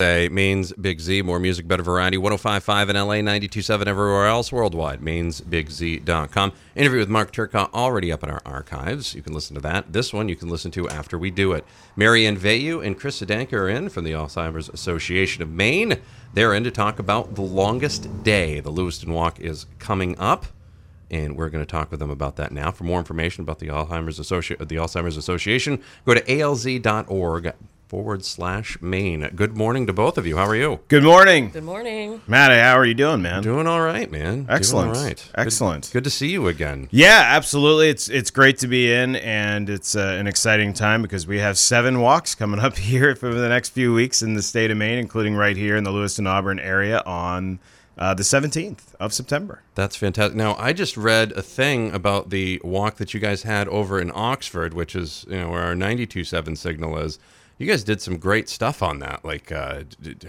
Say 0.00 0.28
Maine's 0.28 0.72
Big 0.72 0.98
Z, 0.98 1.22
more 1.22 1.38
music, 1.38 1.68
better 1.68 1.84
variety. 1.84 2.16
1055 2.16 2.90
in 2.90 2.96
LA, 2.96 3.14
927 3.14 3.86
everywhere 3.86 4.26
else 4.26 4.50
worldwide. 4.50 5.00
Means 5.00 5.40
BigZ.com. 5.40 6.52
Interview 6.74 6.98
with 6.98 7.08
Mark 7.08 7.32
Turcotte 7.32 7.72
already 7.72 8.10
up 8.10 8.24
in 8.24 8.28
our 8.28 8.42
archives. 8.44 9.14
You 9.14 9.22
can 9.22 9.32
listen 9.32 9.54
to 9.54 9.60
that. 9.60 9.92
This 9.92 10.12
one 10.12 10.28
you 10.28 10.34
can 10.34 10.48
listen 10.48 10.72
to 10.72 10.88
after 10.88 11.16
we 11.16 11.30
do 11.30 11.52
it. 11.52 11.64
Marianne 11.94 12.36
Veilleux 12.36 12.84
and 12.84 12.98
Chris 12.98 13.20
Sedenka 13.20 13.52
are 13.52 13.68
in 13.68 13.88
from 13.88 14.02
the 14.02 14.10
Alzheimer's 14.10 14.68
Association 14.68 15.44
of 15.44 15.50
Maine. 15.50 16.00
They're 16.32 16.54
in 16.54 16.64
to 16.64 16.72
talk 16.72 16.98
about 16.98 17.36
the 17.36 17.42
longest 17.42 18.24
day. 18.24 18.58
The 18.58 18.72
Lewiston 18.72 19.12
Walk 19.12 19.38
is 19.38 19.66
coming 19.78 20.18
up 20.18 20.46
and 21.08 21.36
we're 21.36 21.50
going 21.50 21.64
to 21.64 21.70
talk 21.70 21.92
with 21.92 22.00
them 22.00 22.10
about 22.10 22.34
that 22.34 22.50
now. 22.50 22.72
For 22.72 22.82
more 22.82 22.98
information 22.98 23.42
about 23.42 23.60
the 23.60 23.68
Alzheimer's, 23.68 24.18
Associ- 24.18 24.58
the 24.58 24.74
Alzheimer's 24.74 25.16
Association, 25.16 25.80
go 26.04 26.14
to 26.14 26.22
alz.org 26.22 27.52
forward 27.88 28.24
slash 28.24 28.80
Maine. 28.80 29.28
Good 29.34 29.56
morning 29.56 29.86
to 29.86 29.92
both 29.92 30.18
of 30.18 30.26
you. 30.26 30.36
How 30.36 30.46
are 30.46 30.56
you? 30.56 30.80
Good 30.88 31.04
morning, 31.04 31.50
Good 31.50 31.64
morning. 31.64 32.20
Matt. 32.26 32.50
How 32.50 32.78
are 32.78 32.84
you 32.84 32.94
doing, 32.94 33.22
man? 33.22 33.42
Doing 33.42 33.66
all 33.66 33.80
right, 33.80 34.10
man. 34.10 34.46
Excellent. 34.48 34.92
Doing 34.92 34.96
all 34.98 35.04
right. 35.04 35.30
Excellent. 35.34 35.84
Good, 35.86 35.92
good 35.92 36.04
to 36.04 36.10
see 36.10 36.28
you 36.28 36.48
again. 36.48 36.88
Yeah, 36.90 37.22
absolutely. 37.26 37.88
It's 37.88 38.08
it's 38.08 38.30
great 38.30 38.58
to 38.58 38.68
be 38.68 38.92
in, 38.92 39.16
and 39.16 39.68
it's 39.68 39.96
uh, 39.96 40.16
an 40.18 40.26
exciting 40.26 40.72
time 40.72 41.02
because 41.02 41.26
we 41.26 41.38
have 41.38 41.58
seven 41.58 42.00
walks 42.00 42.34
coming 42.34 42.60
up 42.60 42.76
here 42.78 43.14
for 43.14 43.32
the 43.32 43.48
next 43.48 43.70
few 43.70 43.94
weeks 43.94 44.22
in 44.22 44.34
the 44.34 44.42
state 44.42 44.70
of 44.70 44.76
Maine, 44.76 44.98
including 44.98 45.34
right 45.36 45.56
here 45.56 45.76
in 45.76 45.84
the 45.84 45.90
Lewiston 45.90 46.26
Auburn 46.26 46.58
area 46.58 47.02
on 47.06 47.58
uh, 47.96 48.14
the 48.14 48.22
17th 48.22 48.94
of 48.98 49.12
September. 49.12 49.62
That's 49.74 49.96
fantastic. 49.96 50.36
Now, 50.36 50.56
I 50.58 50.72
just 50.72 50.96
read 50.96 51.32
a 51.32 51.42
thing 51.42 51.92
about 51.92 52.30
the 52.30 52.60
walk 52.64 52.96
that 52.96 53.14
you 53.14 53.20
guys 53.20 53.44
had 53.44 53.68
over 53.68 54.00
in 54.00 54.10
Oxford, 54.14 54.74
which 54.74 54.96
is 54.96 55.24
you 55.28 55.36
know 55.36 55.50
where 55.50 55.62
our 55.62 55.74
92.7 55.74 56.56
signal 56.56 56.98
is. 56.98 57.18
You 57.58 57.66
guys 57.66 57.84
did 57.84 58.00
some 58.00 58.18
great 58.18 58.48
stuff 58.48 58.82
on 58.82 58.98
that. 58.98 59.24
Like, 59.24 59.52
uh, 59.52 59.84
d- 60.02 60.14
d- 60.14 60.28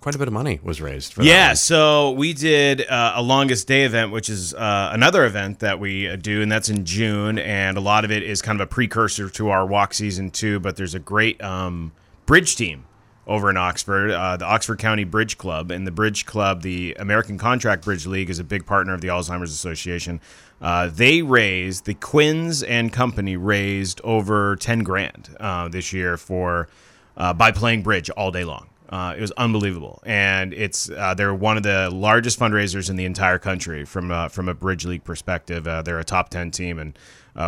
quite 0.00 0.14
a 0.14 0.18
bit 0.18 0.28
of 0.28 0.34
money 0.34 0.60
was 0.62 0.80
raised 0.80 1.12
for. 1.12 1.22
Yeah, 1.22 1.54
so 1.54 2.12
we 2.12 2.32
did 2.32 2.86
uh, 2.88 3.14
a 3.16 3.22
longest 3.22 3.66
day 3.66 3.84
event, 3.84 4.12
which 4.12 4.28
is 4.28 4.54
uh, 4.54 4.90
another 4.92 5.24
event 5.24 5.60
that 5.60 5.80
we 5.80 6.08
uh, 6.08 6.16
do, 6.16 6.42
and 6.42 6.50
that's 6.50 6.68
in 6.68 6.84
June. 6.84 7.38
And 7.38 7.76
a 7.76 7.80
lot 7.80 8.04
of 8.04 8.10
it 8.10 8.22
is 8.22 8.42
kind 8.42 8.60
of 8.60 8.64
a 8.64 8.68
precursor 8.68 9.28
to 9.30 9.48
our 9.50 9.66
walk 9.66 9.94
season 9.94 10.30
too. 10.30 10.60
But 10.60 10.76
there's 10.76 10.94
a 10.94 11.00
great 11.00 11.42
um, 11.42 11.92
bridge 12.26 12.56
team 12.56 12.84
over 13.32 13.48
in 13.48 13.56
Oxford, 13.56 14.10
uh, 14.10 14.36
the 14.36 14.44
Oxford 14.44 14.78
County 14.78 15.04
Bridge 15.04 15.38
Club, 15.38 15.70
and 15.70 15.86
the 15.86 15.90
Bridge 15.90 16.26
Club, 16.26 16.60
the 16.60 16.94
American 16.98 17.38
Contract 17.38 17.82
Bridge 17.82 18.06
League, 18.06 18.28
is 18.28 18.38
a 18.38 18.44
big 18.44 18.66
partner 18.66 18.92
of 18.92 19.00
the 19.00 19.08
Alzheimer's 19.08 19.52
Association. 19.52 20.20
Uh, 20.60 20.88
they 20.88 21.22
raised 21.22 21.86
the 21.86 21.94
Quins 21.94 22.62
and 22.62 22.92
Company 22.92 23.38
raised 23.38 24.02
over 24.04 24.56
ten 24.56 24.80
grand 24.80 25.30
uh, 25.40 25.66
this 25.68 25.94
year 25.94 26.18
for 26.18 26.68
uh, 27.16 27.32
by 27.32 27.50
playing 27.50 27.82
bridge 27.82 28.10
all 28.10 28.30
day 28.30 28.44
long. 28.44 28.68
Uh, 28.90 29.14
it 29.16 29.22
was 29.22 29.32
unbelievable, 29.38 30.02
and 30.04 30.52
it's 30.52 30.90
uh, 30.90 31.14
they're 31.14 31.34
one 31.34 31.56
of 31.56 31.62
the 31.62 31.88
largest 31.90 32.38
fundraisers 32.38 32.90
in 32.90 32.96
the 32.96 33.06
entire 33.06 33.38
country 33.38 33.86
from 33.86 34.28
from 34.28 34.46
a 34.50 34.54
bridge 34.54 34.84
league 34.84 35.04
perspective. 35.04 35.64
They're 35.64 35.98
a 35.98 36.04
top 36.04 36.28
ten 36.28 36.50
team, 36.50 36.78
and 36.78 36.98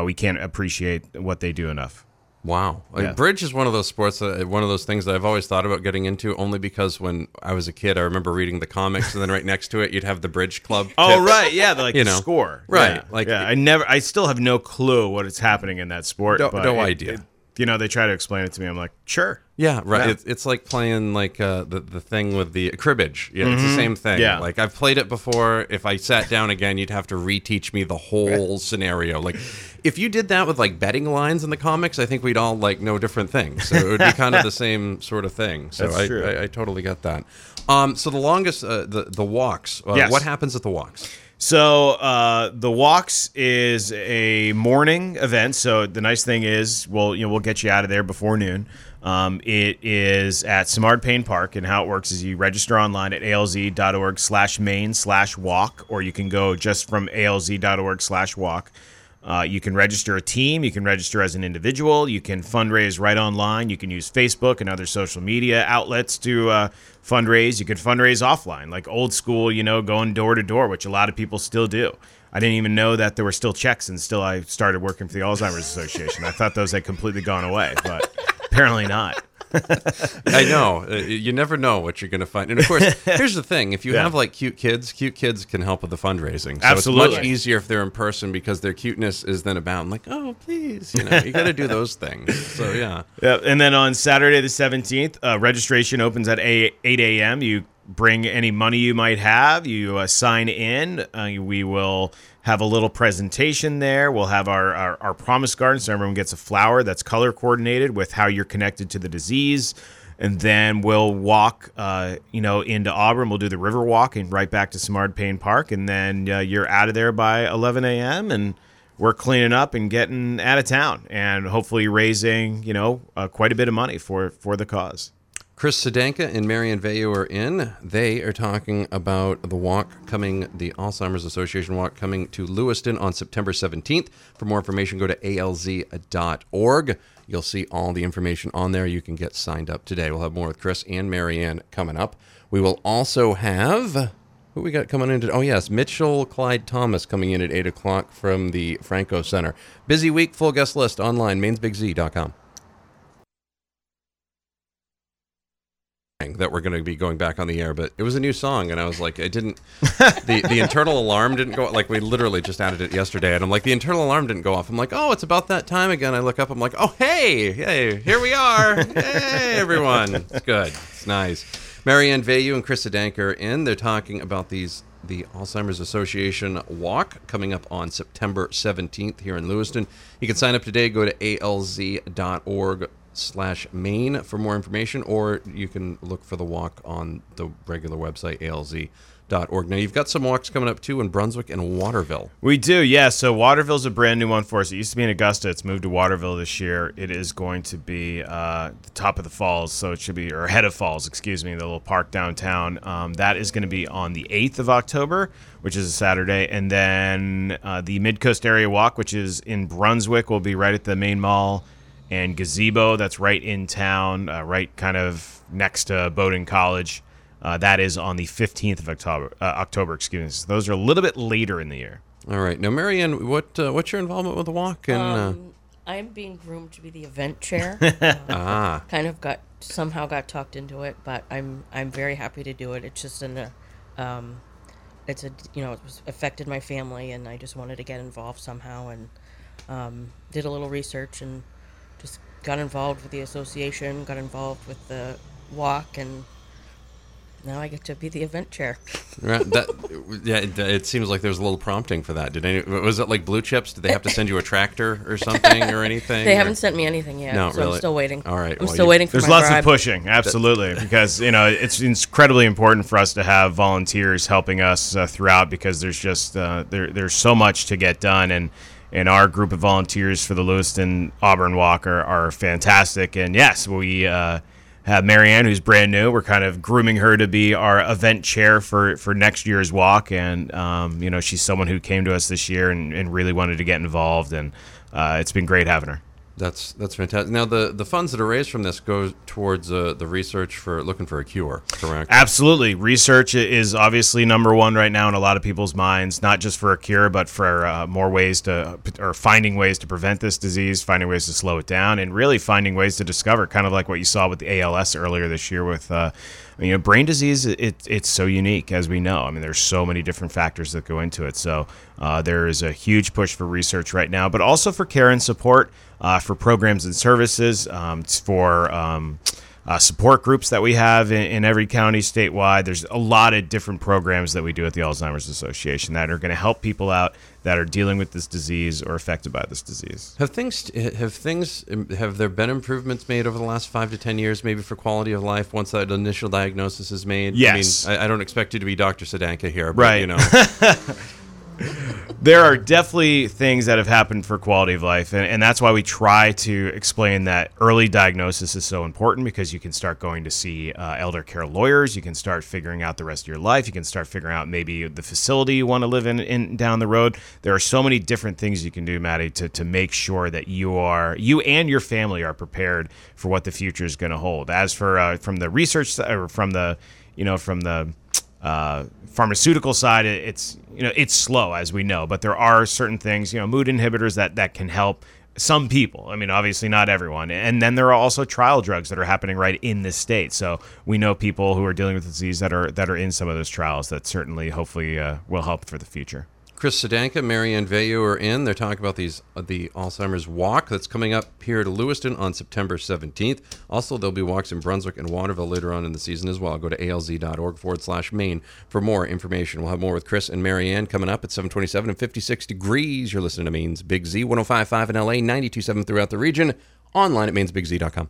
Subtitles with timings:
[0.02, 2.06] we can't appreciate what they do enough.
[2.44, 3.12] Wow, Like, Yeah.
[3.14, 5.64] bridge is one of those sports, that, one of those things that I've always thought
[5.64, 6.36] about getting into.
[6.36, 9.44] Only because when I was a kid, I remember reading the comics, and then right
[9.44, 10.90] next to it, you'd have the bridge club.
[10.98, 11.30] Oh tips.
[11.30, 13.02] right, yeah, like You the know, score, right, Yeah.
[13.10, 16.38] like- yeah, I never, I still have no clue what is happening in that sport.
[16.40, 17.12] No- but no it- idea.
[17.14, 17.20] it-
[17.56, 18.66] you know, they try to explain it to me.
[18.66, 19.40] I'm like, sure.
[19.56, 20.06] Yeah, right.
[20.06, 20.10] Yeah.
[20.10, 23.30] It's, it's like playing like uh, the the thing with the cribbage.
[23.32, 24.14] Yeah, it's the same thing.
[24.14, 24.22] Mm-hmm.
[24.22, 24.38] Yeah.
[24.40, 25.66] Like I've played it before.
[25.70, 29.20] If I sat down again, you'd have to reteach me the whole scenario.
[29.20, 29.36] Like
[29.84, 32.58] if you did that with like betting lines in the comics, I think we'd all
[32.58, 33.68] like know different things.
[33.68, 35.70] So it would be kind of the same sort of thing.
[35.70, 36.24] So That's I, true.
[36.24, 37.24] I, I totally get that.
[37.68, 39.82] Um, so the longest uh, the the walks.
[39.86, 40.10] Uh, Yes.
[40.10, 41.08] What happens at the walks?
[41.38, 45.54] So uh, the walks is a morning event.
[45.54, 48.36] So the nice thing is, we'll you know we'll get you out of there before
[48.36, 48.66] noon.
[49.04, 53.12] Um, it is at Simard Payne Park, and how it works is you register online
[53.12, 58.72] at alz.org slash Maine slash walk, or you can go just from alz.org slash walk.
[59.22, 60.64] Uh, you can register a team.
[60.64, 62.08] You can register as an individual.
[62.08, 63.70] You can fundraise right online.
[63.70, 66.68] You can use Facebook and other social media outlets to uh,
[67.02, 67.58] fundraise.
[67.58, 70.90] You can fundraise offline, like old school, you know, going door to door, which a
[70.90, 71.94] lot of people still do.
[72.34, 75.14] I didn't even know that there were still checks and still I started working for
[75.14, 76.24] the Alzheimer's Association.
[76.24, 78.12] I thought those had completely gone away, but
[78.54, 79.22] apparently not.
[80.26, 80.84] I know.
[80.90, 82.50] Uh, you never know what you're going to find.
[82.50, 84.02] And of course, here's the thing: if you Yeah.
[84.02, 86.42] have like cute kids, cute kids can help with the fundraising.
[86.42, 87.16] So It's Absolutely.
[87.16, 89.90] much easier if they're in person because their cuteness is then abound.
[89.90, 92.34] Like, oh, please, you know, you got to do those things.
[92.46, 93.04] So yeah.
[93.22, 97.40] Yeah, and then on Saturday the seventeenth, uh, registration opens at eight a.m.
[97.42, 99.66] You bring any money you might have.
[99.68, 101.06] You uh, sign in.
[101.14, 102.12] Uh, we will
[102.44, 104.12] have a little presentation there.
[104.12, 107.96] We'll have our, our our promise garden, so everyone gets a flower that's color coordinated
[107.96, 109.74] with how you're connected to the disease.
[110.18, 113.30] And then we'll walk, uh, you know, into Auburn.
[113.30, 116.38] We'll do the river walk and right back to Simard Payne Park, and then uh,
[116.38, 118.30] you're out of there by 11 a.m.
[118.30, 118.54] and
[118.98, 123.52] we're cleaning up and getting out of town and hopefully raising you know uh, quite
[123.52, 125.12] a bit of money for for the cause
[125.56, 127.72] Chris Sedenka and Marion Veilleux are in.
[127.80, 133.12] They are talking about the walk coming, the Alzheimer's Association walk coming to Lewiston on
[133.12, 134.08] September 17th.
[134.36, 136.98] For more information, go to alz.org.
[137.28, 138.84] You'll see all the information on there.
[138.84, 140.10] You can get signed up today.
[140.10, 142.16] We'll have more with Chris and Marianne coming up.
[142.50, 144.12] We will also have.
[144.54, 145.20] Who we got coming in?
[145.20, 149.54] To, oh, yes, Mitchell Clyde Thomas coming in at 8 o'clock from the Franco Center.
[149.86, 152.34] Busy week, full guest list online, mainsbigz.com.
[156.32, 158.32] that we're going to be going back on the air, but it was a new
[158.32, 159.60] song, and I was like, I didn't.
[159.80, 161.70] the The internal alarm didn't go.
[161.70, 164.54] Like we literally just added it yesterday, and I'm like, the internal alarm didn't go
[164.54, 164.68] off.
[164.70, 166.14] I'm like, oh, it's about that time again.
[166.14, 170.14] I look up, I'm like, oh, hey, hey, here we are, hey, everyone.
[170.14, 170.68] It's good.
[170.68, 171.44] It's nice.
[171.84, 173.64] Marianne Veilleux and Chris Sedenka are in.
[173.64, 179.48] They're talking about these the Alzheimer's Association walk coming up on September 17th here in
[179.48, 179.86] Lewiston.
[180.20, 180.88] You can sign up today.
[180.88, 186.80] Go to alz.org slash Maine for more information, or you can look for the walk
[186.84, 189.68] on the regular website, alz.org.
[189.68, 192.30] Now, you've got some walks coming up too in Brunswick and Waterville.
[192.40, 193.08] We do, yeah.
[193.08, 194.70] So Waterville's a brand new one for us.
[194.70, 195.48] It used to be in Augusta.
[195.48, 196.92] It's moved to Waterville this year.
[196.96, 200.32] It is going to be uh, the top of the falls, so it should be,
[200.32, 202.78] or head of falls, excuse me, the little park downtown.
[202.82, 205.30] Um, that is going to be on the 8th of October,
[205.62, 206.48] which is a Saturday.
[206.48, 210.74] And then uh, the Mid Coast Area Walk, which is in Brunswick, will be right
[210.74, 211.64] at the main mall
[212.10, 217.02] and gazebo that's right in town, uh, right kind of next to Bowdoin College.
[217.42, 219.32] Uh, that is on the 15th of October.
[219.40, 220.30] Uh, October, excuse me.
[220.30, 222.00] So those are a little bit later in the year.
[222.30, 222.58] All right.
[222.58, 224.88] Now, Marianne, what uh, what's your involvement with the walk?
[224.88, 225.54] And uh, Um,
[225.86, 227.78] I'm being groomed to be the event chair.
[228.30, 232.54] ah, kind of got somehow got talked into it, but I'm I'm very happy to
[232.54, 232.84] do it.
[232.84, 233.52] It's just in a,
[233.98, 234.40] um,
[235.06, 238.40] it's a you know it affected my family, and I just wanted to get involved
[238.40, 239.10] somehow, and
[239.68, 241.42] um, did a little research and
[242.04, 245.16] just got involved with the association, got involved with the
[245.52, 246.24] walk, and
[247.46, 248.76] now I get to be the event chair.
[249.22, 250.36] right, that yeah.
[250.36, 252.34] It, it seems like there's a little prompting for that.
[252.34, 253.72] Did any was it like blue chips?
[253.72, 256.24] Did they have to send you a tractor or something or anything?
[256.26, 257.72] They or- haven't sent me anything yet, No, so really?
[257.72, 258.22] I'm still waiting.
[258.26, 259.60] All right, I'm well, still you- waiting for There's my lots bribe.
[259.60, 264.60] of pushing, absolutely, because you know it's incredibly important for us to have volunteers helping
[264.60, 268.50] us uh, throughout because there's just uh, there there's so much to get done and.
[268.94, 273.16] And our group of volunteers for the Lewiston Auburn Walk are, are fantastic.
[273.16, 274.38] And yes, we uh,
[274.84, 276.12] have Marianne, who's brand new.
[276.12, 280.12] We're kind of grooming her to be our event chair for, for next year's walk.
[280.12, 283.32] And, um, you know, she's someone who came to us this year and, and really
[283.32, 284.32] wanted to get involved.
[284.32, 284.52] And
[284.92, 286.00] uh, it's been great having her.
[286.36, 287.30] That's that's fantastic.
[287.32, 290.82] Now the the funds that are raised from this go towards uh, the research for
[290.82, 291.62] looking for a cure.
[291.70, 292.10] Correct.
[292.10, 292.74] Absolutely.
[292.74, 296.58] Research is obviously number one right now in a lot of people's minds, not just
[296.58, 300.36] for a cure, but for uh, more ways to, or finding ways to prevent this
[300.36, 303.72] disease, finding ways to slow it down, and really finding ways to discover, kind of
[303.72, 305.90] like what you saw with the ALS earlier this year with.
[305.90, 306.10] Uh,
[306.58, 309.24] you know, brain disease, it, it's so unique, as we know.
[309.24, 311.36] I mean, there's so many different factors that go into it.
[311.36, 311.66] So
[311.98, 315.20] uh, there is a huge push for research right now, but also for care and
[315.20, 319.18] support, uh, for programs and services, um, it's for um,
[319.66, 322.66] uh, support groups that we have in, in every county statewide.
[322.66, 326.18] There's a lot of different programs that we do at the Alzheimer's Association that are
[326.18, 327.14] going to help people out
[327.44, 330.14] that are dealing with this disease or affected by this disease.
[330.18, 331.64] Have things have things
[331.96, 335.12] have there been improvements made over the last five to ten years, maybe for quality
[335.12, 337.34] of life once that initial diagnosis is made?
[337.34, 337.86] Yes.
[337.86, 339.06] I mean, I, I don't expect you to be Dr.
[339.06, 339.96] Sedenka here, but Right.
[340.00, 340.18] you know,
[342.24, 345.72] there are definitely things that have happened for quality of life and, and that's why
[345.72, 350.24] we try to explain that early diagnosis is so important because you can start going
[350.24, 353.38] to see uh, elder care lawyers you can start figuring out the rest of your
[353.38, 356.56] life you can start figuring out maybe the facility you want to live in, in
[356.56, 357.16] down the road.
[357.42, 360.48] There are so many different things you can do maddie to, to make sure that
[360.48, 364.18] you are you and your family are prepared for what the future is going to
[364.18, 364.50] hold.
[364.50, 366.78] As for uh, from the research or from the
[367.16, 367.92] you know from the
[368.44, 372.98] uh, pharmaceutical side, it's you know it's slow as we know, but there are certain
[372.98, 375.04] things, you know, mood inhibitors that that can help
[375.36, 376.06] some people.
[376.08, 377.30] I mean, obviously not everyone.
[377.30, 380.32] And then there are also trial drugs that are happening right in this state.
[380.32, 383.28] So we know people who are dealing with disease that are that are in some
[383.28, 386.26] of those trials that certainly, hopefully, uh, will help for the future.
[386.64, 388.44] Chris Sedenka, Marianne Veilleux are in.
[388.44, 392.32] They're talking about these uh, the Alzheimer's Walk that's coming up here to Lewiston on
[392.32, 393.42] September 17th.
[393.68, 396.56] Also, there'll be walks in Brunswick and Waterville later on in the season as well.
[396.56, 399.60] Go to alz.org forward slash Maine for more information.
[399.60, 403.12] We'll have more with Chris and Marianne coming up at 727 and 56 degrees.
[403.12, 406.54] You're listening to Maine's Big Z, 1055 in LA, 927 throughout the region,
[406.94, 408.08] online at mainsbigz.com.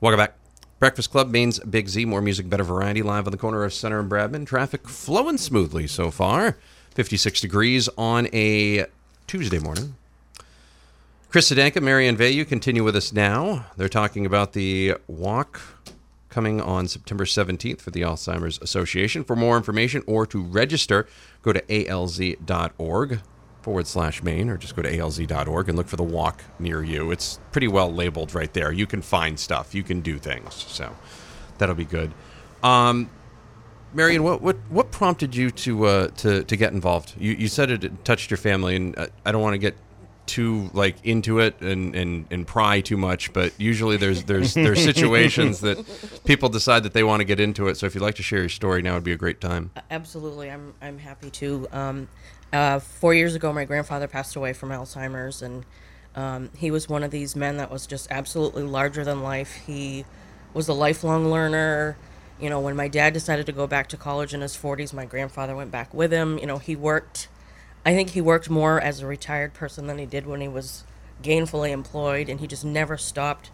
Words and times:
Welcome 0.00 0.18
back. 0.18 0.39
Breakfast 0.80 1.10
Club 1.10 1.30
Maine's 1.30 1.58
Big 1.58 1.90
Z, 1.90 2.06
more 2.06 2.22
music, 2.22 2.48
better 2.48 2.64
variety, 2.64 3.02
live 3.02 3.26
on 3.26 3.32
the 3.32 3.36
corner 3.36 3.64
of 3.64 3.74
Center 3.74 4.00
and 4.00 4.10
Bradman. 4.10 4.46
Traffic 4.46 4.88
flowing 4.88 5.36
smoothly 5.36 5.86
so 5.86 6.10
far. 6.10 6.56
56 6.94 7.38
degrees 7.42 7.90
on 7.98 8.28
a 8.32 8.86
Tuesday 9.26 9.58
morning. 9.58 9.96
Chris 11.28 11.50
Sedenka, 11.50 11.82
Marianne 11.82 12.16
Veilleux 12.16 12.48
continue 12.48 12.82
with 12.82 12.96
us 12.96 13.12
now. 13.12 13.66
They're 13.76 13.90
talking 13.90 14.24
about 14.24 14.54
the 14.54 14.94
walk 15.06 15.60
coming 16.30 16.62
on 16.62 16.88
September 16.88 17.26
17th 17.26 17.82
for 17.82 17.90
the 17.90 18.00
Alzheimer's 18.00 18.58
Association. 18.62 19.22
For 19.22 19.36
more 19.36 19.58
information 19.58 20.02
or 20.06 20.24
to 20.28 20.42
register, 20.42 21.06
go 21.42 21.52
to 21.52 21.60
alz.org 21.60 23.20
forward 23.62 23.86
slash 23.86 24.22
Maine 24.22 24.48
or 24.48 24.56
just 24.56 24.74
go 24.74 24.82
to 24.82 24.90
alz.org 24.90 25.68
and 25.68 25.76
look 25.76 25.88
for 25.88 25.96
the 25.96 26.02
walk 26.02 26.42
near 26.58 26.82
you. 26.82 27.10
It's 27.10 27.38
pretty 27.52 27.68
well 27.68 27.92
labeled 27.92 28.34
right 28.34 28.52
there. 28.52 28.72
You 28.72 28.86
can 28.86 29.02
find 29.02 29.38
stuff, 29.38 29.74
you 29.74 29.82
can 29.82 30.00
do 30.00 30.18
things. 30.18 30.54
So 30.54 30.96
that'll 31.58 31.74
be 31.74 31.84
good. 31.84 32.12
Um, 32.62 33.10
Marion, 33.92 34.22
what, 34.22 34.40
what 34.40 34.56
what 34.68 34.92
prompted 34.92 35.34
you 35.34 35.50
to 35.50 35.86
uh, 35.86 36.08
to 36.18 36.44
to 36.44 36.56
get 36.56 36.72
involved? 36.72 37.14
You 37.18 37.32
you 37.32 37.48
said 37.48 37.70
it 37.70 38.04
touched 38.04 38.30
your 38.30 38.38
family, 38.38 38.76
and 38.76 38.96
uh, 38.96 39.08
I 39.24 39.32
don't 39.32 39.42
want 39.42 39.54
to 39.54 39.58
get 39.58 39.76
too 40.30 40.70
like 40.72 40.96
into 41.04 41.40
it 41.40 41.60
and, 41.60 41.94
and, 41.94 42.26
and 42.30 42.46
pry 42.46 42.80
too 42.80 42.96
much, 42.96 43.32
but 43.32 43.52
usually 43.58 43.96
there's 43.96 44.24
there's 44.24 44.54
there's 44.54 44.82
situations 44.82 45.60
that 45.60 45.76
people 46.24 46.48
decide 46.48 46.82
that 46.84 46.92
they 46.94 47.02
want 47.04 47.20
to 47.20 47.24
get 47.24 47.40
into 47.40 47.68
it. 47.68 47.76
So 47.76 47.86
if 47.86 47.94
you'd 47.94 48.02
like 48.02 48.14
to 48.16 48.22
share 48.22 48.38
your 48.40 48.48
story, 48.48 48.80
now 48.82 48.94
would 48.94 49.04
be 49.04 49.12
a 49.12 49.16
great 49.16 49.40
time. 49.40 49.70
Absolutely, 49.90 50.50
I'm 50.50 50.74
I'm 50.80 50.98
happy 50.98 51.30
to. 51.30 51.66
Um, 51.72 52.08
uh, 52.52 52.78
four 52.80 53.14
years 53.14 53.34
ago, 53.34 53.52
my 53.52 53.64
grandfather 53.64 54.08
passed 54.08 54.34
away 54.36 54.52
from 54.52 54.70
Alzheimer's, 54.70 55.42
and 55.42 55.64
Um, 56.16 56.50
he 56.56 56.70
was 56.72 56.88
one 56.88 57.04
of 57.04 57.12
these 57.12 57.36
men 57.36 57.56
that 57.58 57.70
was 57.70 57.86
just 57.86 58.08
absolutely 58.10 58.64
larger 58.64 59.04
than 59.04 59.22
life. 59.22 59.52
He 59.66 60.04
was 60.52 60.66
a 60.68 60.72
lifelong 60.74 61.30
learner. 61.30 61.96
You 62.40 62.50
know, 62.50 62.58
when 62.58 62.74
my 62.74 62.88
dad 62.88 63.12
decided 63.12 63.46
to 63.46 63.52
go 63.52 63.66
back 63.68 63.86
to 63.90 63.96
college 63.96 64.34
in 64.34 64.40
his 64.40 64.56
40s, 64.56 64.92
my 64.92 65.04
grandfather 65.04 65.54
went 65.54 65.70
back 65.70 65.94
with 65.94 66.10
him. 66.10 66.36
You 66.38 66.46
know, 66.46 66.58
he 66.58 66.74
worked, 66.74 67.28
I 67.84 67.94
think 67.94 68.10
he 68.10 68.20
worked 68.20 68.50
more 68.50 68.80
as 68.80 69.00
a 69.00 69.06
retired 69.06 69.54
person 69.54 69.86
than 69.86 69.98
he 69.98 70.06
did 70.06 70.26
when 70.26 70.40
he 70.40 70.48
was 70.48 70.84
gainfully 71.22 71.70
employed, 71.70 72.28
and 72.28 72.40
he 72.40 72.46
just 72.46 72.64
never 72.64 72.96
stopped 72.96 73.50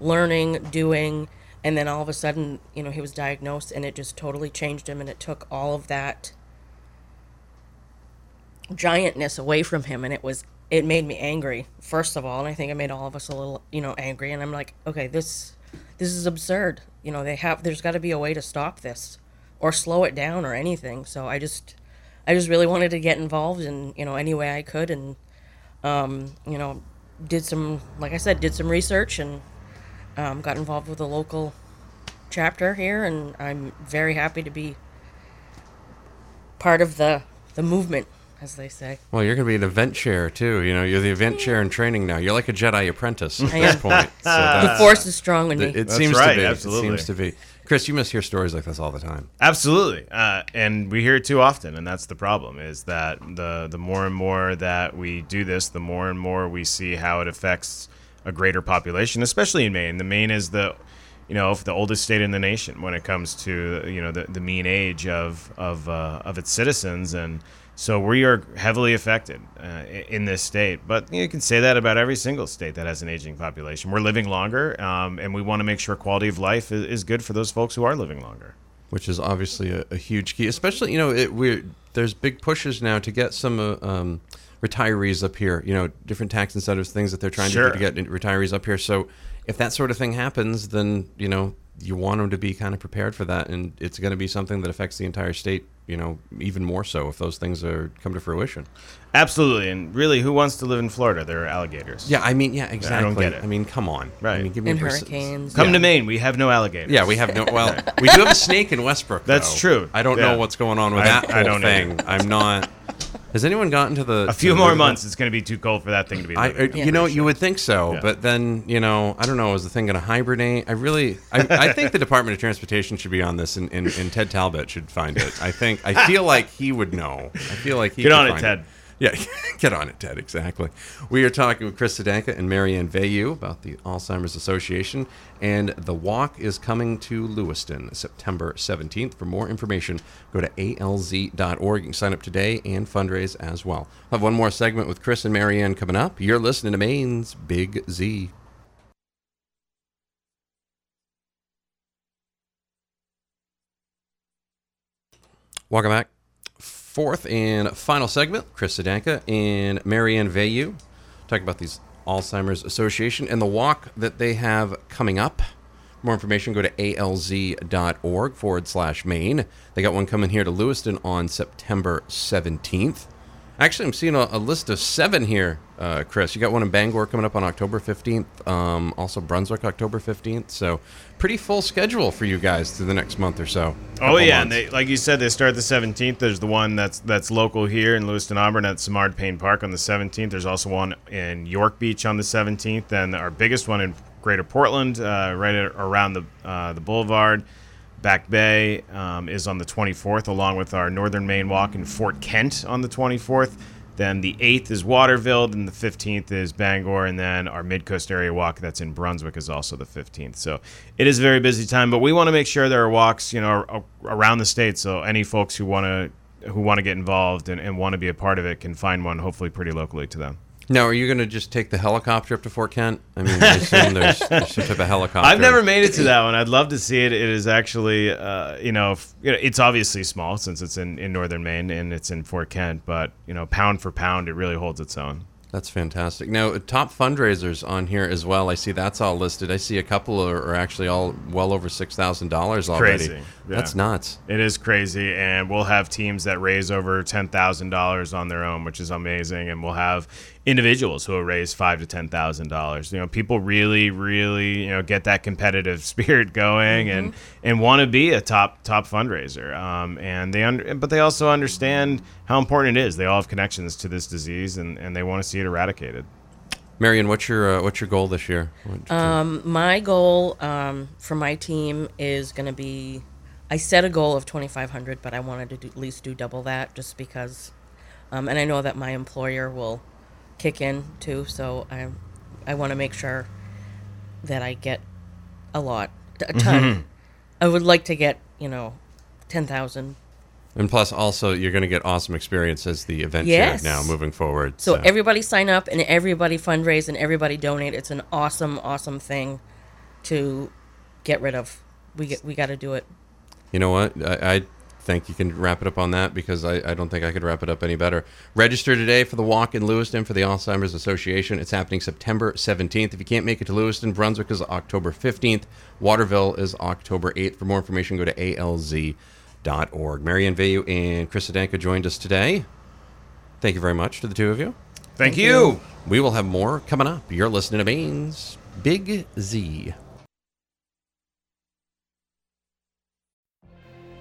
learning, 0.00 0.64
doing. 0.70 1.28
And 1.62 1.76
then 1.76 1.88
all 1.88 2.02
of 2.02 2.08
a 2.08 2.12
sudden, 2.12 2.60
you 2.74 2.82
know, 2.82 2.90
he 2.90 3.00
was 3.00 3.12
diagnosed, 3.12 3.72
and 3.72 3.84
it 3.84 3.94
just 3.94 4.16
totally 4.16 4.50
changed 4.50 4.88
him, 4.88 5.00
and 5.00 5.08
it 5.08 5.18
took 5.18 5.46
all 5.50 5.74
of 5.74 5.86
that 5.88 6.32
giantness 8.72 9.38
away 9.38 9.62
from 9.62 9.84
him, 9.84 10.04
and 10.04 10.12
it 10.12 10.22
was 10.22 10.44
it 10.70 10.84
made 10.84 11.06
me 11.06 11.18
angry 11.18 11.66
first 11.80 12.16
of 12.16 12.24
all, 12.24 12.40
and 12.40 12.48
I 12.48 12.54
think 12.54 12.70
it 12.70 12.74
made 12.74 12.90
all 12.90 13.06
of 13.06 13.14
us 13.14 13.28
a 13.28 13.36
little, 13.36 13.62
you 13.70 13.80
know, 13.80 13.94
angry. 13.98 14.32
And 14.32 14.42
I'm 14.42 14.52
like, 14.52 14.74
okay, 14.86 15.06
this 15.06 15.56
this 15.98 16.08
is 16.08 16.26
absurd. 16.26 16.80
You 17.02 17.12
know, 17.12 17.24
they 17.24 17.36
have 17.36 17.62
there's 17.62 17.80
got 17.80 17.92
to 17.92 18.00
be 18.00 18.10
a 18.10 18.18
way 18.18 18.34
to 18.34 18.42
stop 18.42 18.80
this 18.80 19.18
or 19.60 19.72
slow 19.72 20.04
it 20.04 20.14
down 20.14 20.44
or 20.44 20.54
anything. 20.54 21.04
So 21.04 21.28
I 21.28 21.38
just 21.38 21.76
I 22.26 22.34
just 22.34 22.48
really 22.48 22.66
wanted 22.66 22.90
to 22.92 23.00
get 23.00 23.18
involved 23.18 23.60
in 23.60 23.92
you 23.96 24.04
know 24.04 24.16
any 24.16 24.34
way 24.34 24.56
I 24.56 24.62
could, 24.62 24.90
and 24.90 25.16
um, 25.82 26.32
you 26.46 26.58
know, 26.58 26.82
did 27.26 27.44
some 27.44 27.80
like 27.98 28.12
I 28.12 28.16
said, 28.18 28.40
did 28.40 28.54
some 28.54 28.68
research 28.68 29.18
and 29.18 29.40
um, 30.16 30.40
got 30.40 30.56
involved 30.56 30.88
with 30.88 31.00
a 31.00 31.06
local 31.06 31.52
chapter 32.30 32.74
here, 32.74 33.04
and 33.04 33.34
I'm 33.38 33.72
very 33.86 34.14
happy 34.14 34.42
to 34.42 34.50
be 34.50 34.76
part 36.58 36.80
of 36.80 36.96
the 36.96 37.22
the 37.54 37.62
movement, 37.62 38.06
as 38.40 38.56
they 38.56 38.68
say. 38.68 38.98
Well, 39.12 39.22
you're 39.22 39.34
going 39.36 39.46
to 39.46 39.50
be 39.50 39.54
an 39.54 39.62
event 39.62 39.94
chair 39.94 40.28
too. 40.30 40.60
You 40.62 40.74
know, 40.74 40.82
you're 40.82 41.00
the 41.00 41.10
event 41.10 41.38
chair 41.38 41.60
in 41.60 41.68
training 41.68 42.06
now. 42.06 42.16
You're 42.16 42.32
like 42.32 42.48
a 42.48 42.52
Jedi 42.52 42.88
apprentice 42.88 43.40
at 43.40 43.52
I 43.52 43.60
this 43.60 43.74
am. 43.74 43.80
point. 43.80 44.10
So 44.22 44.30
The 44.62 44.74
force 44.78 45.06
is 45.06 45.14
strong 45.14 45.52
in 45.52 45.58
me. 45.58 45.64
it 45.66 45.72
That's 45.74 45.96
seems 45.96 46.14
right, 46.16 46.34
to 46.34 46.40
be. 46.40 46.46
absolutely. 46.46 46.88
It 46.88 46.90
seems 46.90 47.04
to 47.06 47.14
be. 47.14 47.34
Chris, 47.64 47.88
you 47.88 47.94
must 47.94 48.12
hear 48.12 48.20
stories 48.20 48.54
like 48.54 48.64
this 48.64 48.78
all 48.78 48.90
the 48.90 48.98
time. 49.00 49.30
Absolutely, 49.40 50.06
uh, 50.10 50.42
and 50.52 50.92
we 50.92 51.00
hear 51.02 51.16
it 51.16 51.24
too 51.24 51.40
often, 51.40 51.74
and 51.74 51.86
that's 51.86 52.06
the 52.06 52.14
problem. 52.14 52.58
Is 52.58 52.84
that 52.84 53.18
the 53.20 53.68
the 53.70 53.78
more 53.78 54.04
and 54.06 54.14
more 54.14 54.54
that 54.56 54.96
we 54.96 55.22
do 55.22 55.44
this, 55.44 55.68
the 55.68 55.80
more 55.80 56.10
and 56.10 56.20
more 56.20 56.48
we 56.48 56.64
see 56.64 56.94
how 56.94 57.20
it 57.20 57.28
affects 57.28 57.88
a 58.24 58.32
greater 58.32 58.60
population, 58.60 59.22
especially 59.22 59.64
in 59.64 59.72
Maine. 59.72 59.96
The 59.96 60.04
Maine 60.04 60.30
is 60.30 60.50
the 60.50 60.76
you 61.28 61.34
know 61.34 61.54
the 61.54 61.72
oldest 61.72 62.02
state 62.02 62.20
in 62.20 62.32
the 62.32 62.38
nation 62.38 62.82
when 62.82 62.92
it 62.92 63.02
comes 63.04 63.34
to 63.44 63.82
you 63.86 64.02
know 64.02 64.12
the, 64.12 64.24
the 64.28 64.40
mean 64.40 64.66
age 64.66 65.06
of 65.06 65.50
of 65.56 65.88
uh, 65.88 66.20
of 66.24 66.36
its 66.36 66.50
citizens, 66.50 67.14
and 67.14 67.40
so 67.76 67.98
we 68.00 68.24
are 68.24 68.42
heavily 68.56 68.94
affected 68.94 69.40
uh, 69.58 69.84
in 70.08 70.24
this 70.24 70.42
state. 70.42 70.80
But 70.86 71.12
you 71.12 71.28
can 71.28 71.40
say 71.40 71.60
that 71.60 71.76
about 71.76 71.96
every 71.96 72.16
single 72.16 72.46
state 72.46 72.74
that 72.76 72.86
has 72.86 73.02
an 73.02 73.08
aging 73.08 73.36
population. 73.36 73.90
We're 73.90 74.00
living 74.00 74.28
longer, 74.28 74.80
um, 74.80 75.18
and 75.18 75.34
we 75.34 75.42
want 75.42 75.60
to 75.60 75.64
make 75.64 75.80
sure 75.80 75.96
quality 75.96 76.28
of 76.28 76.38
life 76.38 76.70
is, 76.72 76.84
is 76.86 77.04
good 77.04 77.24
for 77.24 77.32
those 77.32 77.50
folks 77.50 77.74
who 77.74 77.84
are 77.84 77.96
living 77.96 78.20
longer. 78.20 78.54
which 78.90 79.08
is 79.08 79.18
obviously 79.18 79.70
a, 79.72 79.84
a 79.90 79.96
huge 79.96 80.36
key. 80.36 80.46
Especially, 80.46 80.92
you 80.92 80.98
know, 80.98 81.10
it, 81.10 81.32
we're 81.34 81.64
there's 81.94 82.14
big 82.14 82.40
pushes 82.40 82.80
now 82.82 82.98
to 83.00 83.10
get 83.10 83.34
some 83.34 83.58
uh, 83.58 83.76
um, 83.82 84.20
retirees 84.62 85.22
up 85.24 85.36
here. 85.36 85.62
You 85.66 85.74
know, 85.74 85.90
different 86.06 86.30
tax 86.32 86.54
incentives, 86.54 86.90
things 86.92 87.10
that 87.12 87.20
they're 87.20 87.30
trying 87.30 87.50
Sure. 87.50 87.70
to 87.72 87.78
do 87.78 87.84
to 87.84 87.92
get 87.92 88.08
retirees 88.10 88.52
up 88.52 88.64
here. 88.66 88.78
So, 88.78 89.08
if 89.46 89.56
that 89.58 89.72
sort 89.72 89.90
of 89.90 89.96
thing 89.98 90.12
happens, 90.14 90.68
then 90.68 91.08
you 91.18 91.28
know 91.28 91.54
you 91.80 91.96
want 91.96 92.18
them 92.18 92.30
to 92.30 92.38
be 92.38 92.54
kind 92.54 92.72
of 92.74 92.80
prepared 92.80 93.14
for 93.14 93.24
that, 93.24 93.48
and 93.48 93.72
it's 93.80 93.98
going 93.98 94.10
to 94.12 94.16
be 94.16 94.26
something 94.28 94.60
that 94.62 94.70
affects 94.70 94.98
the 94.98 95.04
entire 95.04 95.32
state. 95.32 95.64
You 95.86 95.98
know, 95.98 96.18
even 96.40 96.64
more 96.64 96.82
so 96.82 97.08
if 97.08 97.18
those 97.18 97.36
things 97.36 97.62
are 97.62 97.92
come 98.02 98.14
to 98.14 98.20
fruition. 98.20 98.66
Absolutely, 99.12 99.68
and 99.70 99.94
really, 99.94 100.22
who 100.22 100.32
wants 100.32 100.56
to 100.56 100.66
live 100.66 100.78
in 100.78 100.88
Florida? 100.88 101.24
There 101.26 101.42
are 101.44 101.46
alligators. 101.46 102.10
Yeah, 102.10 102.22
I 102.22 102.32
mean, 102.32 102.54
yeah, 102.54 102.66
exactly. 102.72 102.96
I 102.96 103.00
don't 103.02 103.14
get 103.20 103.34
it. 103.34 103.44
I 103.44 103.46
mean, 103.46 103.66
come 103.66 103.86
on. 103.88 104.10
Right. 104.22 104.38
I 104.38 104.42
mean, 104.42 104.52
give 104.52 104.64
me 104.64 104.70
and 104.70 104.80
a 104.80 104.82
pers- 104.82 105.00
hurricanes. 105.00 105.54
Come 105.54 105.66
Yeah. 105.68 105.72
to 105.74 105.78
Maine. 105.80 106.06
We 106.06 106.16
have 106.18 106.38
no 106.38 106.50
alligators. 106.50 106.90
Yeah, 106.90 107.04
we 107.04 107.16
have 107.16 107.34
no. 107.34 107.44
Well, 107.52 107.74
we 108.00 108.08
do 108.08 108.20
have 108.20 108.30
a 108.30 108.34
snake 108.34 108.72
in 108.72 108.82
Westbrook. 108.82 109.24
That's 109.26 109.52
though. 109.52 109.58
true. 109.58 109.90
I 109.92 110.02
don't 110.02 110.16
Yeah. 110.16 110.32
know 110.32 110.38
what's 110.38 110.56
going 110.56 110.78
on 110.78 110.94
with 110.94 111.02
I- 111.02 111.06
that 111.06 111.30
I 111.30 111.34
whole 111.34 111.44
don't 111.44 111.60
thing. 111.60 111.92
either. 112.00 112.04
I'm 112.08 112.28
not. 112.28 112.70
Has 113.32 113.44
anyone 113.44 113.68
gotten 113.68 113.96
to 113.96 114.04
the 114.04 114.26
A 114.28 114.32
few 114.32 114.50
to 114.50 114.56
more 114.56 114.70
the- 114.70 114.76
months, 114.76 115.04
it's 115.04 115.16
going 115.16 115.26
to 115.28 115.32
be 115.32 115.42
too 115.42 115.58
cold 115.58 115.82
for 115.82 115.90
that 115.90 116.08
thing 116.08 116.22
to 116.22 116.28
be. 116.28 116.36
I, 116.36 116.48
living. 116.48 116.80
uh, 116.82 116.84
you 116.84 116.92
know, 116.92 117.06
you 117.06 117.24
would 117.24 117.36
think 117.36 117.58
so, 117.58 117.94
Yeah. 117.94 118.00
but 118.00 118.22
then 118.22 118.62
you 118.68 118.78
know, 118.78 119.16
I 119.18 119.26
don't 119.26 119.36
know. 119.36 119.54
Is 119.54 119.64
the 119.64 119.70
thing 119.70 119.86
going 119.86 119.94
to 119.94 120.00
hibernate? 120.00 120.68
I 120.68 120.72
really, 120.72 121.18
I, 121.32 121.40
I 121.50 121.72
think 121.72 121.90
the 121.90 121.98
Department 121.98 122.34
of 122.34 122.38
Transportation 122.40 122.96
should 122.96 123.10
be 123.10 123.22
on 123.22 123.36
this, 123.36 123.56
and, 123.56 123.72
and, 123.72 123.88
and 123.98 124.12
Ted 124.12 124.30
Talbot 124.30 124.70
should 124.70 124.88
find 124.88 125.16
it. 125.16 125.42
I 125.42 125.50
think, 125.50 125.80
I 125.84 126.06
feel 126.06 126.22
like 126.22 126.48
he 126.48 126.70
would 126.70 126.94
know. 126.94 127.30
I 127.34 127.38
feel 127.38 127.76
like 127.76 127.94
he 127.94 128.02
Get 128.04 128.10
could 128.10 128.18
on 128.18 128.26
it, 128.26 128.30
find 128.30 128.40
Ted. 128.42 128.64
Yeah, 128.98 129.14
get 129.58 129.72
on 129.72 129.88
it, 129.88 129.98
Ted. 129.98 130.18
Exactly. 130.18 130.68
We 131.10 131.24
are 131.24 131.30
talking 131.30 131.66
with 131.66 131.76
Chris 131.76 131.98
Sedenka 131.98 132.36
and 132.36 132.48
Marianne 132.48 132.88
Veilleux 132.88 133.32
about 133.32 133.62
the 133.62 133.74
Alzheimer's 133.84 134.36
Association, 134.36 135.06
and 135.40 135.70
the 135.70 135.94
walk 135.94 136.38
is 136.38 136.58
coming 136.58 136.98
to 137.00 137.26
Lewiston 137.26 137.92
September 137.94 138.52
17th. 138.54 139.14
For 139.14 139.24
more 139.24 139.48
information, 139.48 140.00
go 140.32 140.40
to 140.40 140.48
alz.org. 140.50 141.82
You 141.82 141.86
can 141.86 141.92
sign 141.92 142.12
up 142.12 142.22
today 142.22 142.60
and 142.64 142.86
fundraise 142.86 143.36
as 143.40 143.64
well. 143.64 143.88
I'll 144.12 144.18
have 144.18 144.22
one 144.22 144.34
more 144.34 144.50
segment 144.50 144.88
with 144.88 145.02
Chris 145.02 145.24
and 145.24 145.32
Marianne 145.32 145.74
coming 145.74 145.96
up. 145.96 146.20
You're 146.20 146.38
listening 146.38 146.72
to 146.72 146.78
Maine's 146.78 147.34
Big 147.34 147.82
Z. 147.90 148.30
Welcome 155.68 155.90
back. 155.90 156.13
Fourth 156.94 157.26
and 157.26 157.76
final 157.76 158.06
segment, 158.06 158.46
Chris 158.54 158.78
Sedenka 158.78 159.20
and 159.26 159.84
Marianne 159.84 160.30
Veilleux 160.30 160.76
talking 161.26 161.42
about 161.42 161.58
these 161.58 161.80
Alzheimer's 162.06 162.62
Association 162.62 163.26
and 163.26 163.42
the 163.42 163.46
walk 163.46 163.88
that 163.96 164.18
they 164.18 164.34
have 164.34 164.76
coming 164.88 165.18
up. 165.18 165.42
For 166.00 166.06
more 166.06 166.14
information, 166.14 166.52
go 166.52 166.62
to 166.62 166.70
alz.org 166.70 168.36
forward 168.36 168.68
slash 168.68 169.04
Maine. 169.04 169.44
They 169.74 169.82
got 169.82 169.92
one 169.92 170.06
coming 170.06 170.30
here 170.30 170.44
to 170.44 170.52
Lewiston 170.52 171.00
on 171.02 171.26
September 171.26 172.04
17th. 172.08 173.06
Actually, 173.58 173.86
I'm 173.86 173.92
seeing 173.92 174.14
a, 174.14 174.28
a 174.30 174.38
list 174.38 174.70
of 174.70 174.78
seven 174.78 175.24
here, 175.24 175.58
uh, 175.78 176.04
Chris. 176.04 176.34
You 176.34 176.40
got 176.40 176.52
one 176.52 176.62
in 176.62 176.70
Bangor 176.70 177.06
coming 177.06 177.26
up 177.26 177.36
on 177.36 177.42
October 177.42 177.80
15th, 177.80 178.46
um, 178.46 178.94
also 178.96 179.20
Brunswick 179.20 179.64
October 179.64 179.98
15th. 179.98 180.50
So, 180.50 180.80
pretty 181.18 181.36
full 181.36 181.62
schedule 181.62 182.10
for 182.10 182.24
you 182.24 182.38
guys 182.38 182.76
through 182.76 182.86
the 182.86 182.94
next 182.94 183.18
month 183.18 183.40
or 183.40 183.46
so. 183.46 183.74
Oh 184.00 184.18
yeah, 184.18 184.42
and 184.42 184.52
they, 184.52 184.68
like 184.70 184.88
you 184.88 184.96
said, 184.96 185.20
they 185.20 185.28
start 185.28 185.54
the 185.54 185.60
17th. 185.60 186.18
There's 186.18 186.40
the 186.40 186.46
one 186.46 186.76
that's 186.76 187.00
that's 187.00 187.30
local 187.30 187.66
here 187.66 187.96
in 187.96 188.06
Lewiston 188.06 188.38
Auburn 188.38 188.64
at 188.64 188.78
Simard 188.80 189.16
Payne 189.16 189.38
Park 189.38 189.62
on 189.62 189.70
the 189.70 189.76
17th. 189.76 190.30
There's 190.30 190.46
also 190.46 190.70
one 190.70 190.94
in 191.10 191.46
York 191.46 191.78
Beach 191.78 192.06
on 192.06 192.16
the 192.16 192.22
17th, 192.22 192.92
and 192.92 193.14
our 193.14 193.30
biggest 193.30 193.68
one 193.68 193.80
in 193.80 193.94
Greater 194.22 194.44
Portland, 194.44 195.00
uh, 195.00 195.34
right 195.36 195.54
around 195.54 196.14
the 196.14 196.24
uh, 196.44 196.72
the 196.72 196.80
Boulevard, 196.80 197.44
Back 198.00 198.30
Bay, 198.30 198.82
um, 198.92 199.28
is 199.28 199.46
on 199.46 199.58
the 199.58 199.64
24th, 199.64 200.28
along 200.28 200.56
with 200.56 200.72
our 200.72 200.88
Northern 200.88 201.26
Maine 201.26 201.48
Walk 201.48 201.74
in 201.74 201.84
Fort 201.84 202.20
Kent 202.20 202.64
on 202.66 202.80
the 202.80 202.88
24th. 202.88 203.56
Then 203.96 204.20
the 204.20 204.34
8th 204.34 204.70
is 204.70 204.84
Waterville, 204.84 205.44
and 205.44 205.68
the 205.68 205.72
15th 205.72 206.32
is 206.32 206.52
Bangor, 206.52 207.06
and 207.06 207.18
then 207.18 207.46
our 207.46 207.62
Mid 207.62 207.84
Coast 207.84 208.10
Area 208.10 208.32
Walk 208.32 208.60
that's 208.60 208.80
in 208.80 208.92
Brunswick 208.92 209.36
is 209.36 209.48
also 209.48 209.76
the 209.76 209.84
15th. 209.84 210.36
So 210.36 210.60
it 210.98 211.06
is 211.06 211.18
a 211.18 211.22
very 211.22 211.40
busy 211.40 211.66
time, 211.66 211.90
but 211.90 211.98
we 211.98 212.12
want 212.12 212.28
to 212.28 212.32
make 212.32 212.46
sure 212.46 212.68
there 212.68 212.84
are 212.84 212.90
walks, 212.90 213.32
you 213.32 213.40
know, 213.40 213.84
around 214.04 214.38
the 214.38 214.44
state. 214.44 214.78
So 214.78 215.02
any 215.02 215.22
folks 215.22 215.56
who 215.56 215.64
want 215.64 215.84
to 215.84 216.10
who 216.50 216.60
want 216.60 216.76
to 216.76 216.82
get 216.82 216.96
involved 216.96 217.48
and, 217.48 217.58
and 217.58 217.78
want 217.78 217.94
to 217.94 217.98
be 217.98 218.08
a 218.08 218.14
part 218.14 218.38
of 218.38 218.44
it 218.44 218.60
can 218.60 218.74
find 218.74 219.02
one, 219.02 219.18
hopefully 219.18 219.48
pretty 219.48 219.70
locally 219.70 220.06
to 220.06 220.18
them. 220.18 220.38
Now, 220.68 220.84
are 220.84 220.92
you 220.94 221.06
going 221.06 221.18
to 221.18 221.26
just 221.26 221.52
take 221.52 221.70
the 221.70 221.78
helicopter 221.78 222.34
up 222.34 222.42
to 222.42 222.50
Fort 222.50 222.70
Kent? 222.70 223.00
I 223.16 223.22
mean, 223.22 223.42
I 223.42 223.56
assume 223.56 223.94
there's, 223.94 224.18
there's 224.28 224.54
some 224.54 224.64
type 224.64 224.78
of 224.78 224.86
helicopter. 224.86 225.28
I've 225.28 225.40
never 225.40 225.62
made 225.62 225.84
it 225.84 225.92
to 225.94 226.04
that 226.04 226.22
one. 226.22 226.34
I'd 226.34 226.48
love 226.48 226.68
to 226.68 226.78
see 226.78 227.04
it. 227.04 227.12
It 227.12 227.28
is 227.28 227.46
actually, 227.46 228.10
uh, 228.10 228.56
you 228.58 228.72
know, 228.72 228.92
f- 228.92 229.14
you 229.22 229.32
know, 229.32 229.38
it's 229.40 229.58
obviously 229.58 230.04
small 230.04 230.36
since 230.36 230.62
it's 230.62 230.76
in, 230.76 230.98
in 230.98 231.12
northern 231.12 231.42
Maine 231.42 231.70
and 231.70 231.92
it's 231.92 232.10
in 232.10 232.22
Fort 232.24 232.50
Kent, 232.50 232.82
but 232.86 233.12
you 233.26 233.34
know, 233.34 233.46
pound 233.46 233.82
for 233.82 233.92
pound, 233.92 234.28
it 234.28 234.32
really 234.34 234.56
holds 234.56 234.80
its 234.80 234.96
own. 234.96 235.26
That's 235.54 235.70
fantastic. 235.70 236.28
Now, 236.28 236.48
uh, 236.48 236.58
top 236.66 236.92
fundraisers 236.92 237.62
on 237.68 237.86
here 237.86 238.02
as 238.02 238.26
well. 238.26 238.50
I 238.50 238.56
see 238.56 238.72
that's 238.72 239.00
all 239.00 239.16
listed. 239.16 239.52
I 239.52 239.56
see 239.56 239.78
a 239.78 239.84
couple 239.84 240.18
are, 240.20 240.36
are 240.36 240.56
actually 240.56 240.88
all 240.88 241.14
well 241.30 241.52
over 241.52 241.68
six 241.68 241.94
thousand 241.94 242.26
dollars 242.26 242.68
already. 242.68 243.06
crazy. 243.06 243.22
Yeah. 243.48 243.56
That's 243.56 243.76
nuts. 243.76 244.18
It 244.26 244.40
is 244.40 244.58
crazy, 244.58 245.14
and 245.14 245.48
we'll 245.48 245.62
have 245.62 245.88
teams 245.88 246.24
that 246.24 246.40
raise 246.40 246.72
over 246.72 247.04
ten 247.04 247.28
thousand 247.28 247.70
dollars 247.70 248.12
on 248.12 248.26
their 248.26 248.42
own, 248.42 248.64
which 248.64 248.80
is 248.80 248.90
amazing. 248.90 249.48
And 249.48 249.62
we'll 249.62 249.74
have 249.74 250.08
individuals 250.46 251.06
who 251.06 251.12
will 251.12 251.24
raise 251.24 251.54
five 251.54 251.80
to 251.80 251.86
ten 251.86 252.08
thousand 252.08 252.48
dollars. 252.48 252.92
You 252.92 252.98
know, 252.98 253.06
people 253.06 253.40
really, 253.40 253.90
really, 253.90 254.64
you 254.64 254.70
know, 254.70 254.82
get 254.82 255.04
that 255.04 255.22
competitive 255.22 255.82
spirit 255.84 256.32
going 256.32 256.90
and 256.90 257.14
and 257.42 257.60
want 257.60 257.80
to 257.80 257.86
be 257.86 258.10
a 258.10 258.20
top 258.20 258.62
top 258.62 258.86
fundraiser. 258.86 259.56
Um, 259.56 259.98
and 259.98 260.32
they 260.32 260.42
under, 260.42 260.74
but 260.74 260.90
they 260.90 261.00
also 261.00 261.28
understand 261.30 262.02
how 262.26 262.38
important 262.38 262.76
it 262.76 262.80
is. 262.80 262.96
They 262.96 263.06
all 263.06 263.16
have 263.16 263.28
connections 263.28 263.76
to 263.76 263.88
this 263.88 264.06
disease, 264.06 264.58
and 264.58 264.78
and 264.78 264.94
they 264.94 265.02
want 265.02 265.22
to 265.22 265.28
see 265.28 265.40
it 265.40 265.46
eradicated. 265.46 266.04
Marion, 266.78 267.08
what's 267.08 267.28
your 267.28 267.58
uh, 267.58 267.62
what's 267.62 267.80
your 267.80 267.88
goal 267.88 268.08
this 268.08 268.28
year? 268.28 268.50
Um, 268.90 269.42
my 269.44 269.80
goal 269.80 270.36
um, 270.40 270.88
for 270.98 271.14
my 271.14 271.36
team 271.36 271.88
is 271.98 272.32
going 272.32 272.46
to 272.46 272.52
be 272.52 273.02
I 273.50 273.56
set 273.58 273.84
a 273.84 273.88
goal 273.88 274.16
of 274.16 274.26
2500 274.26 275.00
but 275.00 275.14
I 275.14 275.20
wanted 275.20 275.50
to 275.50 275.56
do, 275.56 275.68
at 275.68 275.76
least 275.76 276.02
do 276.02 276.14
double 276.14 276.42
that 276.42 276.74
just 276.74 276.96
because 276.96 277.52
um, 278.10 278.28
and 278.28 278.38
I 278.38 278.44
know 278.44 278.60
that 278.62 278.76
my 278.76 278.90
employer 278.90 279.48
will 279.48 279.80
kick 280.38 280.60
in 280.60 280.84
too. 281.00 281.24
So 281.26 281.66
I 281.70 281.88
I 282.46 282.54
want 282.54 282.70
to 282.70 282.76
make 282.76 282.92
sure 282.92 283.26
that 284.24 284.42
I 284.42 284.54
get 284.54 284.80
a 285.52 285.60
lot, 285.60 285.90
a 286.26 286.32
ton. 286.32 286.62
Mm-hmm. 286.62 286.80
I 287.40 287.48
would 287.48 287.62
like 287.62 287.84
to 287.86 287.96
get 287.96 288.18
you 288.38 288.48
know 288.48 288.74
ten 289.28 289.46
thousand. 289.46 289.96
And 290.56 290.70
plus, 290.70 290.92
also, 290.92 291.32
you're 291.32 291.50
going 291.50 291.62
to 291.62 291.68
get 291.68 291.84
awesome 291.84 292.14
experience 292.14 292.64
as 292.64 292.84
the 292.84 293.02
event 293.02 293.26
Yes. 293.26 293.64
now 293.64 293.82
moving 293.82 294.12
forward. 294.12 294.60
So 294.60 294.74
everybody 294.74 295.20
sign 295.20 295.48
up 295.48 295.66
and 295.66 295.80
everybody 295.80 296.38
fundraise 296.38 296.88
and 296.88 296.96
everybody 296.96 297.36
donate. 297.36 297.74
It's 297.74 297.90
an 297.90 298.02
awesome, 298.12 298.60
awesome 298.60 299.00
thing 299.00 299.40
to 300.04 300.52
get 301.02 301.20
rid 301.20 301.34
of. 301.34 301.60
We 301.96 302.06
get, 302.06 302.24
we 302.24 302.36
got 302.36 302.46
to 302.46 302.56
do 302.56 302.74
it. 302.74 302.84
You 303.50 303.58
know 303.58 303.70
what? 303.70 304.00
I, 304.00 304.34
I 304.34 304.42
think 304.84 305.08
you 305.08 305.14
can 305.14 305.36
wrap 305.36 305.62
it 305.62 305.68
up 305.68 305.78
on 305.78 305.90
that 305.92 306.14
because 306.14 306.44
I, 306.44 306.70
I 306.70 306.74
don't 306.74 306.88
think 306.88 307.04
I 307.04 307.10
could 307.10 307.24
wrap 307.24 307.42
it 307.42 307.48
up 307.48 307.62
any 307.62 307.74
better. 307.74 308.04
Register 308.34 308.76
today 308.76 309.04
for 309.04 309.16
the 309.16 309.22
walk 309.22 309.54
in 309.54 309.66
Lewiston 309.66 310.04
for 310.04 310.12
the 310.12 310.20
Alzheimer's 310.20 310.74
Association. 310.74 311.38
It's 311.38 311.50
happening 311.50 311.80
September 311.80 312.32
17th. 312.34 312.92
If 312.92 312.98
you 312.98 313.04
can't 313.04 313.24
make 313.24 313.40
it 313.40 313.46
to 313.46 313.52
Lewiston, 313.52 313.92
Brunswick 313.92 314.30
is 314.30 314.42
October 314.42 314.92
15th. 314.92 315.44
Waterville 315.80 316.34
is 316.34 316.54
October 316.56 317.12
8th. 317.12 317.36
For 317.36 317.46
more 317.46 317.58
information, 317.58 317.96
go 317.96 318.04
to 318.04 318.14
alz.org. 318.14 320.02
Marianne 320.02 320.36
Veilleux 320.36 320.68
and 320.68 321.10
Chris 321.10 321.30
Sedenka 321.30 321.58
joined 321.58 321.86
us 321.86 321.98
today. 321.98 322.44
Thank 323.40 323.54
you 323.54 323.60
very 323.60 323.74
much 323.74 324.00
to 324.02 324.06
the 324.06 324.14
two 324.14 324.30
of 324.30 324.38
you. 324.38 324.54
Thank, 324.96 325.16
you. 325.16 325.60
We 325.88 325.98
will 326.00 326.12
have 326.12 326.24
more 326.24 326.60
coming 326.60 326.86
up. 326.86 327.10
You're 327.10 327.28
listening 327.28 327.58
to 327.58 327.64
Maine's 327.64 328.38
Big 328.62 329.06
Z. 329.18 329.74